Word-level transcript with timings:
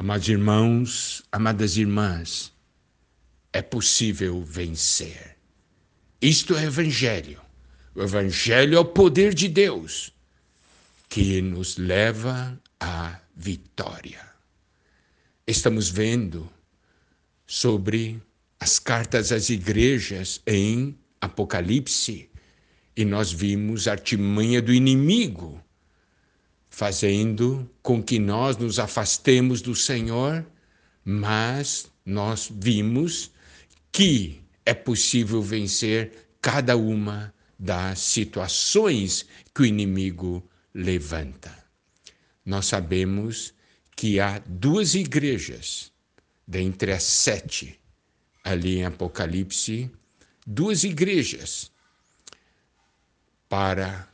Amados 0.00 0.30
irmãos, 0.30 1.22
amadas 1.30 1.76
irmãs, 1.76 2.54
é 3.52 3.60
possível 3.60 4.42
vencer. 4.42 5.36
Isto 6.22 6.56
é 6.56 6.64
Evangelho. 6.64 7.38
O 7.94 8.00
Evangelho 8.00 8.78
é 8.78 8.80
o 8.80 8.84
poder 8.86 9.34
de 9.34 9.46
Deus 9.46 10.10
que 11.06 11.42
nos 11.42 11.76
leva 11.76 12.58
à 12.80 13.20
vitória. 13.36 14.26
Estamos 15.46 15.90
vendo 15.90 16.50
sobre 17.46 18.22
as 18.58 18.78
cartas 18.78 19.30
às 19.30 19.50
igrejas 19.50 20.40
em 20.46 20.98
Apocalipse 21.20 22.30
e 22.96 23.04
nós 23.04 23.30
vimos 23.30 23.86
a 23.86 23.92
artimanha 23.92 24.62
do 24.62 24.72
inimigo 24.72 25.62
fazendo 26.70 27.68
com 27.82 28.00
que 28.02 28.18
nós 28.18 28.56
nos 28.56 28.78
afastemos 28.78 29.60
do 29.60 29.74
Senhor, 29.74 30.46
mas 31.04 31.90
nós 32.06 32.50
vimos 32.50 33.32
que 33.92 34.40
é 34.64 34.72
possível 34.72 35.42
vencer 35.42 36.28
cada 36.40 36.76
uma 36.76 37.34
das 37.58 37.98
situações 37.98 39.26
que 39.54 39.62
o 39.62 39.66
inimigo 39.66 40.48
levanta. 40.72 41.52
Nós 42.46 42.66
sabemos 42.66 43.52
que 43.96 44.18
há 44.18 44.38
duas 44.46 44.94
igrejas, 44.94 45.92
dentre 46.46 46.92
as 46.92 47.02
sete, 47.02 47.78
ali 48.42 48.78
em 48.78 48.84
Apocalipse, 48.84 49.90
duas 50.46 50.84
igrejas 50.84 51.70
para 53.48 54.08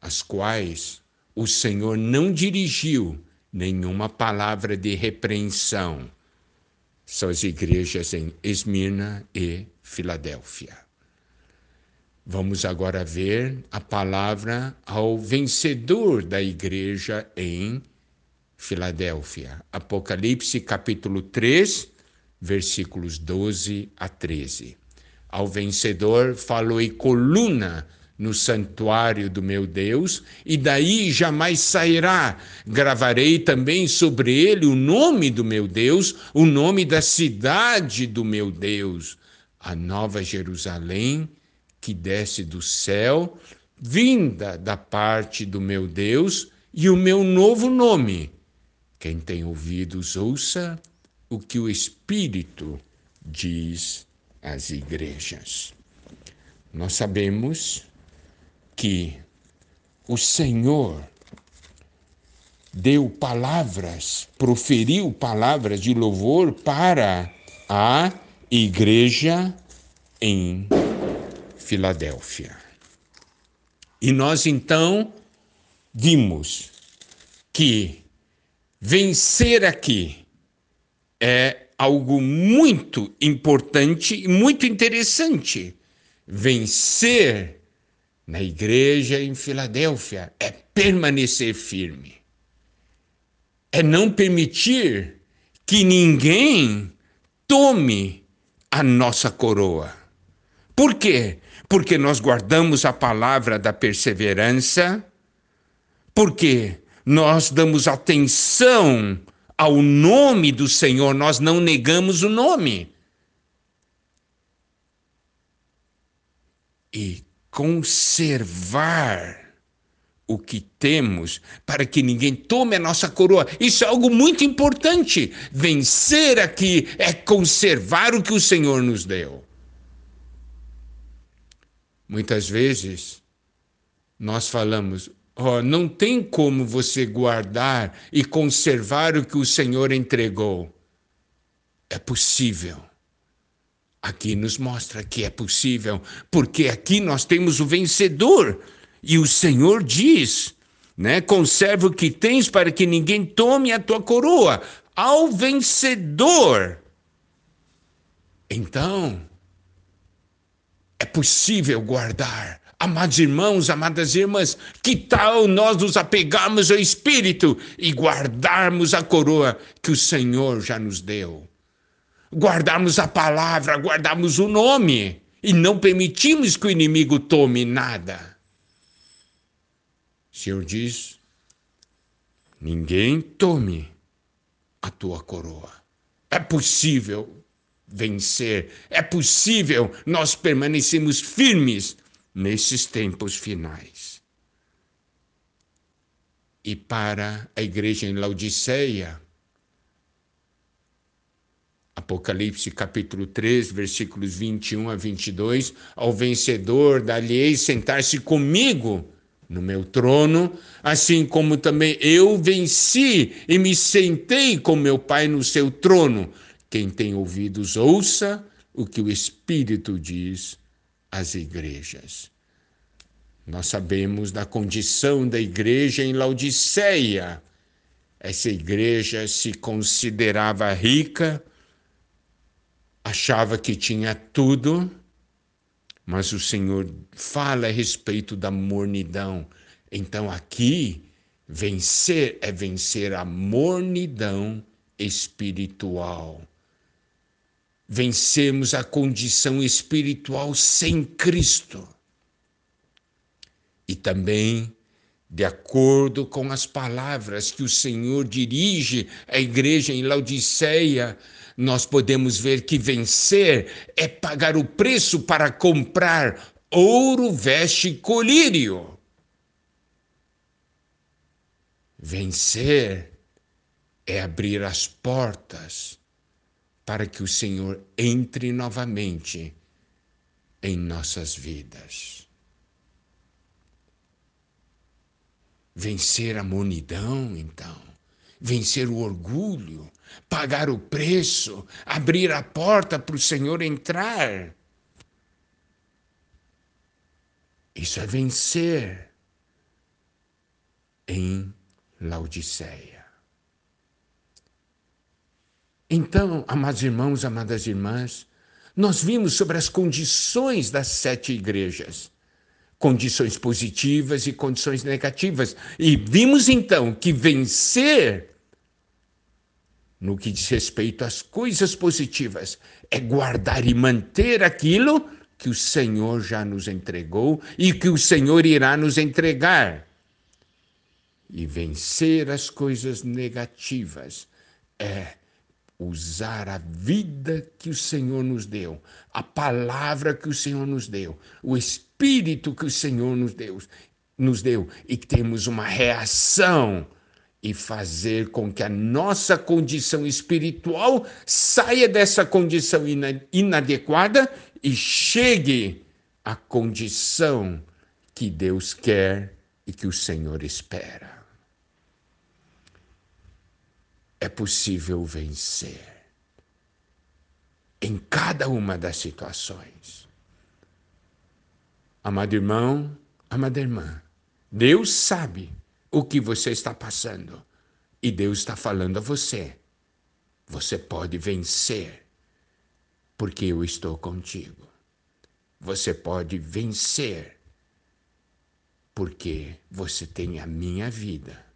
as 0.00 0.20
quais 0.20 1.01
o 1.34 1.46
Senhor 1.46 1.96
não 1.96 2.32
dirigiu 2.32 3.18
nenhuma 3.52 4.08
palavra 4.08 4.76
de 4.76 4.94
repreensão. 4.94 6.10
São 7.04 7.28
as 7.28 7.42
igrejas 7.42 8.14
em 8.14 8.32
Esmirna 8.42 9.26
e 9.34 9.66
Filadélfia. 9.82 10.76
Vamos 12.24 12.64
agora 12.64 13.04
ver 13.04 13.64
a 13.70 13.80
palavra 13.80 14.76
ao 14.86 15.18
vencedor 15.18 16.22
da 16.22 16.40
igreja 16.40 17.26
em 17.36 17.82
Filadélfia. 18.56 19.60
Apocalipse 19.72 20.60
capítulo 20.60 21.20
3, 21.20 21.88
versículos 22.40 23.18
12 23.18 23.90
a 23.96 24.08
13. 24.08 24.76
Ao 25.28 25.48
vencedor 25.48 26.36
falou 26.36 26.80
e 26.80 26.90
coluna 26.90 27.88
no 28.22 28.32
santuário 28.32 29.28
do 29.28 29.42
meu 29.42 29.66
Deus, 29.66 30.22
e 30.46 30.56
daí 30.56 31.10
jamais 31.10 31.58
sairá. 31.58 32.38
Gravarei 32.64 33.40
também 33.40 33.88
sobre 33.88 34.32
ele 34.32 34.64
o 34.64 34.76
nome 34.76 35.28
do 35.28 35.44
meu 35.44 35.66
Deus, 35.66 36.14
o 36.32 36.46
nome 36.46 36.84
da 36.84 37.02
cidade 37.02 38.06
do 38.06 38.24
meu 38.24 38.48
Deus, 38.52 39.18
a 39.58 39.74
nova 39.74 40.22
Jerusalém 40.22 41.28
que 41.80 41.92
desce 41.92 42.44
do 42.44 42.62
céu, 42.62 43.36
vinda 43.76 44.56
da 44.56 44.76
parte 44.76 45.44
do 45.44 45.60
meu 45.60 45.88
Deus, 45.88 46.48
e 46.72 46.88
o 46.88 46.96
meu 46.96 47.24
novo 47.24 47.68
nome. 47.68 48.30
Quem 49.00 49.18
tem 49.18 49.44
ouvidos, 49.44 50.14
ouça 50.14 50.80
o 51.28 51.40
que 51.40 51.58
o 51.58 51.68
Espírito 51.68 52.78
diz 53.20 54.06
às 54.40 54.70
igrejas. 54.70 55.74
Nós 56.72 56.92
sabemos 56.92 57.84
que 58.76 59.16
o 60.08 60.16
Senhor 60.16 61.02
deu 62.72 63.08
palavras, 63.08 64.28
proferiu 64.38 65.12
palavras 65.12 65.80
de 65.80 65.94
louvor 65.94 66.52
para 66.52 67.32
a 67.68 68.12
igreja 68.50 69.54
em 70.20 70.68
Filadélfia. 71.56 72.56
E 74.00 74.10
nós 74.12 74.46
então 74.46 75.12
vimos 75.94 76.70
que 77.52 78.02
vencer 78.80 79.64
aqui 79.64 80.24
é 81.20 81.68
algo 81.78 82.20
muito 82.20 83.14
importante 83.20 84.24
e 84.24 84.28
muito 84.28 84.66
interessante. 84.66 85.76
Vencer 86.26 87.61
na 88.26 88.40
igreja 88.40 89.20
em 89.20 89.34
Filadélfia 89.34 90.32
é 90.38 90.50
permanecer 90.50 91.54
firme, 91.54 92.14
é 93.70 93.82
não 93.82 94.10
permitir 94.10 95.20
que 95.66 95.84
ninguém 95.84 96.92
tome 97.46 98.24
a 98.70 98.82
nossa 98.82 99.30
coroa. 99.30 99.94
Por 100.74 100.94
quê? 100.94 101.38
Porque 101.68 101.98
nós 101.98 102.20
guardamos 102.20 102.84
a 102.84 102.92
palavra 102.92 103.58
da 103.58 103.72
perseverança, 103.72 105.04
porque 106.14 106.78
nós 107.04 107.50
damos 107.50 107.88
atenção 107.88 109.20
ao 109.56 109.82
nome 109.82 110.50
do 110.52 110.68
Senhor, 110.68 111.14
nós 111.14 111.38
não 111.38 111.60
negamos 111.60 112.22
o 112.22 112.28
nome. 112.28 112.92
E 116.92 117.24
conservar 117.52 119.42
o 120.26 120.38
que 120.38 120.60
temos 120.78 121.40
para 121.66 121.84
que 121.84 122.02
ninguém 122.02 122.34
tome 122.34 122.74
a 122.74 122.80
nossa 122.80 123.10
coroa. 123.10 123.46
Isso 123.60 123.84
é 123.84 123.86
algo 123.86 124.08
muito 124.08 124.42
importante. 124.42 125.30
Vencer 125.52 126.40
aqui 126.40 126.88
é 126.96 127.12
conservar 127.12 128.14
o 128.14 128.22
que 128.22 128.32
o 128.32 128.40
Senhor 128.40 128.82
nos 128.82 129.04
deu. 129.04 129.44
Muitas 132.08 132.48
vezes 132.48 133.22
nós 134.18 134.48
falamos, 134.48 135.10
oh, 135.36 135.60
não 135.60 135.86
tem 135.86 136.22
como 136.22 136.64
você 136.64 137.04
guardar 137.04 137.98
e 138.10 138.24
conservar 138.24 139.14
o 139.16 139.26
que 139.26 139.36
o 139.36 139.44
Senhor 139.44 139.92
entregou. 139.92 140.74
É 141.90 141.98
possível. 141.98 142.91
Aqui 144.02 144.34
nos 144.34 144.58
mostra 144.58 145.04
que 145.04 145.22
é 145.22 145.30
possível, 145.30 146.02
porque 146.28 146.68
aqui 146.68 147.00
nós 147.00 147.24
temos 147.24 147.60
o 147.60 147.66
vencedor. 147.66 148.60
E 149.00 149.16
o 149.16 149.26
Senhor 149.26 149.84
diz, 149.84 150.54
né? 150.96 151.20
Conserva 151.20 151.86
o 151.86 151.92
que 151.92 152.10
tens 152.10 152.48
para 152.48 152.72
que 152.72 152.84
ninguém 152.84 153.24
tome 153.24 153.70
a 153.70 153.78
tua 153.78 154.02
coroa. 154.02 154.60
Ao 154.96 155.30
vencedor. 155.30 156.78
Então, 158.50 159.20
é 160.98 161.04
possível 161.04 161.80
guardar. 161.80 162.60
Amados 162.78 163.20
irmãos, 163.20 163.70
amadas 163.70 164.16
irmãs, 164.16 164.58
que 164.82 164.96
tal 164.96 165.46
nós 165.46 165.76
nos 165.76 165.96
apegarmos 165.96 166.72
ao 166.72 166.78
Espírito 166.78 167.56
e 167.78 167.92
guardarmos 167.92 168.94
a 168.94 169.02
coroa 169.04 169.56
que 169.80 169.92
o 169.92 169.96
Senhor 169.96 170.60
já 170.60 170.80
nos 170.80 171.00
deu? 171.00 171.48
Guardarmos 172.32 172.98
a 172.98 173.06
palavra, 173.06 173.76
guardarmos 173.76 174.38
o 174.38 174.48
nome 174.48 175.22
e 175.42 175.52
não 175.52 175.78
permitimos 175.78 176.56
que 176.56 176.66
o 176.66 176.70
inimigo 176.70 177.18
tome 177.18 177.64
nada. 177.64 178.36
O 180.32 180.36
Senhor 180.36 180.64
diz: 180.64 181.18
ninguém 182.60 183.20
tome 183.20 183.90
a 184.80 184.90
tua 184.90 185.22
coroa. 185.22 185.72
É 186.30 186.38
possível 186.38 187.44
vencer, 187.86 188.72
é 188.88 189.02
possível 189.02 189.92
nós 190.06 190.34
permanecermos 190.34 191.20
firmes 191.20 191.96
nesses 192.34 192.86
tempos 192.86 193.36
finais. 193.36 194.22
E 196.64 196.74
para 196.74 197.50
a 197.54 197.60
igreja 197.60 198.06
em 198.06 198.14
Laodiceia, 198.14 199.20
Apocalipse 201.94 202.70
capítulo 202.70 203.26
3, 203.26 203.70
versículos 203.70 204.34
21 204.36 204.88
a 204.88 204.96
22, 204.96 205.74
ao 205.94 206.12
vencedor 206.12 207.02
dar-lhe-ei 207.02 207.56
sentar-se 207.56 208.18
comigo 208.18 209.12
no 209.48 209.60
meu 209.60 209.84
trono, 209.84 210.58
assim 210.82 211.26
como 211.26 211.58
também 211.58 211.98
eu 212.00 212.38
venci 212.38 213.32
e 213.46 213.58
me 213.58 213.76
sentei 213.76 214.58
com 214.58 214.74
meu 214.74 214.98
Pai 214.98 215.28
no 215.28 215.44
seu 215.44 215.70
trono. 215.70 216.32
Quem 216.70 216.88
tem 216.88 217.14
ouvidos, 217.14 217.76
ouça 217.76 218.42
o 218.72 218.86
que 218.86 219.02
o 219.02 219.10
Espírito 219.10 219.98
diz 219.98 220.58
às 221.10 221.34
igrejas. 221.34 222.30
Nós 223.46 223.66
sabemos 223.66 224.32
da 224.32 224.46
condição 224.46 225.28
da 225.28 225.38
igreja 225.38 226.02
em 226.02 226.14
Laodiceia. 226.14 227.42
Essa 228.18 228.48
igreja 228.48 229.28
se 229.28 229.52
considerava 229.52 230.72
rica, 230.72 231.44
achava 233.04 233.58
que 233.58 233.74
tinha 233.74 234.14
tudo, 234.14 234.90
mas 236.06 236.32
o 236.32 236.40
Senhor 236.40 236.92
fala 237.12 237.68
a 237.68 237.70
respeito 237.70 238.36
da 238.36 238.50
mornidão. 238.50 239.46
Então 239.90 240.30
aqui, 240.30 241.04
vencer 241.48 242.38
é 242.40 242.50
vencer 242.50 243.12
a 243.12 243.24
mornidão 243.24 244.64
espiritual. 244.98 246.42
Vencermos 247.88 248.72
a 248.74 248.82
condição 248.82 249.62
espiritual 249.62 250.54
sem 250.54 251.04
Cristo. 251.04 251.86
E 253.86 253.94
também, 253.94 254.74
de 255.32 255.46
acordo 255.46 256.26
com 256.26 256.52
as 256.52 256.66
palavras 256.66 257.50
que 257.50 257.62
o 257.62 257.68
Senhor 257.68 258.28
dirige 258.28 259.08
à 259.26 259.40
igreja 259.40 259.90
em 259.90 260.02
Laodiceia, 260.02 261.16
nós 261.56 261.86
podemos 261.86 262.38
ver 262.38 262.66
que 262.66 262.76
vencer 262.76 263.90
é 263.96 264.06
pagar 264.06 264.58
o 264.58 264.64
preço 264.64 265.20
para 265.20 265.50
comprar 265.50 266.52
ouro, 266.70 267.32
veste 267.32 267.88
e 267.88 267.96
colírio. 267.96 268.98
Vencer 271.98 273.18
é 274.06 274.20
abrir 274.20 274.62
as 274.62 274.86
portas 274.86 275.98
para 276.84 277.06
que 277.06 277.22
o 277.22 277.28
Senhor 277.28 277.82
entre 277.96 278.52
novamente 278.52 279.54
em 280.62 280.76
nossas 280.76 281.34
vidas. 281.34 282.28
Vencer 285.74 286.36
a 286.36 286.44
monidão, 286.44 287.36
então, 287.36 287.80
vencer 288.40 288.88
o 288.88 288.98
orgulho, 288.98 289.90
pagar 290.28 290.68
o 290.68 290.78
preço, 290.78 291.66
abrir 291.86 292.30
a 292.32 292.42
porta 292.42 292.98
para 292.98 293.16
o 293.16 293.18
Senhor 293.18 293.62
entrar. 293.62 294.54
Isso 297.74 298.00
é 298.00 298.06
vencer 298.06 299.10
em 301.08 301.52
Laodiceia. 302.00 303.04
Então, 305.88 306.44
amados 306.48 306.82
irmãos, 306.82 307.24
amadas 307.24 307.66
irmãs, 307.66 308.26
nós 308.74 309.02
vimos 309.02 309.34
sobre 309.34 309.58
as 309.58 309.68
condições 309.68 310.70
das 310.70 310.88
sete 310.88 311.32
igrejas, 311.32 312.10
condições 312.82 313.38
positivas 313.38 314.26
e 314.26 314.32
condições 314.32 314.82
negativas, 314.82 315.54
e 315.78 315.96
vimos 315.96 316.48
então 316.48 316.92
que 316.92 317.12
vencer 317.12 318.30
no 320.00 320.16
que 320.16 320.32
diz 320.32 320.48
respeito 320.48 321.04
às 321.04 321.22
coisas 321.22 321.76
positivas 321.76 322.58
é 322.90 322.98
guardar 322.98 323.64
e 323.64 323.72
manter 323.72 324.42
aquilo 324.42 325.08
que 325.38 325.48
o 325.48 325.54
Senhor 325.54 326.20
já 326.22 326.44
nos 326.44 326.66
entregou 326.66 327.40
e 327.56 327.72
que 327.72 327.88
o 327.88 327.96
Senhor 327.96 328.44
irá 328.44 328.76
nos 328.76 328.98
entregar. 328.98 329.86
E 331.30 331.46
vencer 331.46 332.32
as 332.32 332.50
coisas 332.50 333.04
negativas 333.04 334.26
é 334.76 335.14
usar 335.78 336.48
a 336.48 336.58
vida 336.58 337.48
que 337.58 337.70
o 337.70 337.74
Senhor 337.74 338.24
nos 338.24 338.44
deu, 338.44 338.82
a 339.12 339.22
palavra 339.22 340.14
que 340.14 340.28
o 340.28 340.34
Senhor 340.34 340.66
nos 340.66 340.88
deu, 340.88 341.18
o 341.42 341.56
espírito 342.02 342.54
que 342.54 342.64
o 342.64 342.70
Senhor 342.70 343.16
nos 343.16 343.32
deu, 343.32 343.58
nos 344.18 344.42
deu 344.42 344.68
e 344.88 344.96
que 344.96 345.06
temos 345.06 345.46
uma 345.46 345.64
reação 345.64 346.86
e 347.40 347.54
fazer 347.54 348.30
com 348.30 348.52
que 348.52 348.62
a 348.62 348.68
nossa 348.68 349.38
condição 349.38 350.06
espiritual 350.06 351.06
saia 351.24 351.88
dessa 351.88 352.24
condição 352.24 352.84
inadequada 353.32 354.32
e 354.62 354.74
chegue 354.74 355.84
à 356.24 356.34
condição 356.34 357.62
que 358.14 358.28
Deus 358.28 358.74
quer 358.74 359.34
e 359.66 359.72
que 359.72 359.86
o 359.86 359.92
Senhor 359.92 360.42
espera 360.42 361.22
é 364.20 364.28
possível 364.28 365.04
vencer 365.04 365.80
em 367.80 367.98
cada 367.98 368.48
uma 368.48 368.78
das 368.78 368.96
situações. 368.96 370.06
Amado 372.04 372.34
irmão, 372.34 372.98
amada 373.30 373.60
irmã, 373.60 374.02
Deus 374.50 374.92
sabe 374.92 375.52
o 375.88 376.02
que 376.02 376.20
você 376.20 376.50
está 376.50 376.74
passando 376.74 377.40
e 378.02 378.10
Deus 378.10 378.38
está 378.38 378.56
falando 378.56 378.96
a 378.96 379.00
você. 379.00 379.56
Você 380.48 380.76
pode 380.76 381.16
vencer, 381.16 382.04
porque 383.16 383.44
eu 383.44 383.62
estou 383.62 383.96
contigo. 383.96 384.66
Você 385.60 385.94
pode 385.94 386.38
vencer, 386.38 387.38
porque 388.92 389.54
você 389.70 390.04
tem 390.04 390.40
a 390.40 390.46
minha 390.46 390.90
vida 390.90 391.46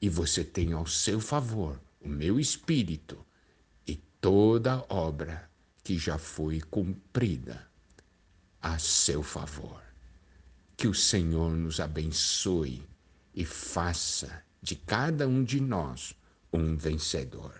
e 0.00 0.08
você 0.08 0.42
tem 0.42 0.72
ao 0.72 0.86
seu 0.86 1.20
favor 1.20 1.78
o 2.00 2.08
meu 2.08 2.40
espírito 2.40 3.22
e 3.86 3.96
toda 4.22 4.86
obra 4.88 5.50
que 5.84 5.98
já 5.98 6.16
foi 6.16 6.62
cumprida 6.62 7.75
a 8.66 8.78
seu 8.80 9.22
favor. 9.22 9.80
Que 10.76 10.88
o 10.88 10.94
Senhor 10.94 11.52
nos 11.52 11.78
abençoe 11.78 12.82
e 13.32 13.44
faça 13.44 14.42
de 14.60 14.74
cada 14.74 15.28
um 15.28 15.44
de 15.44 15.60
nós 15.60 16.16
um 16.52 16.76
vencedor. 16.76 17.54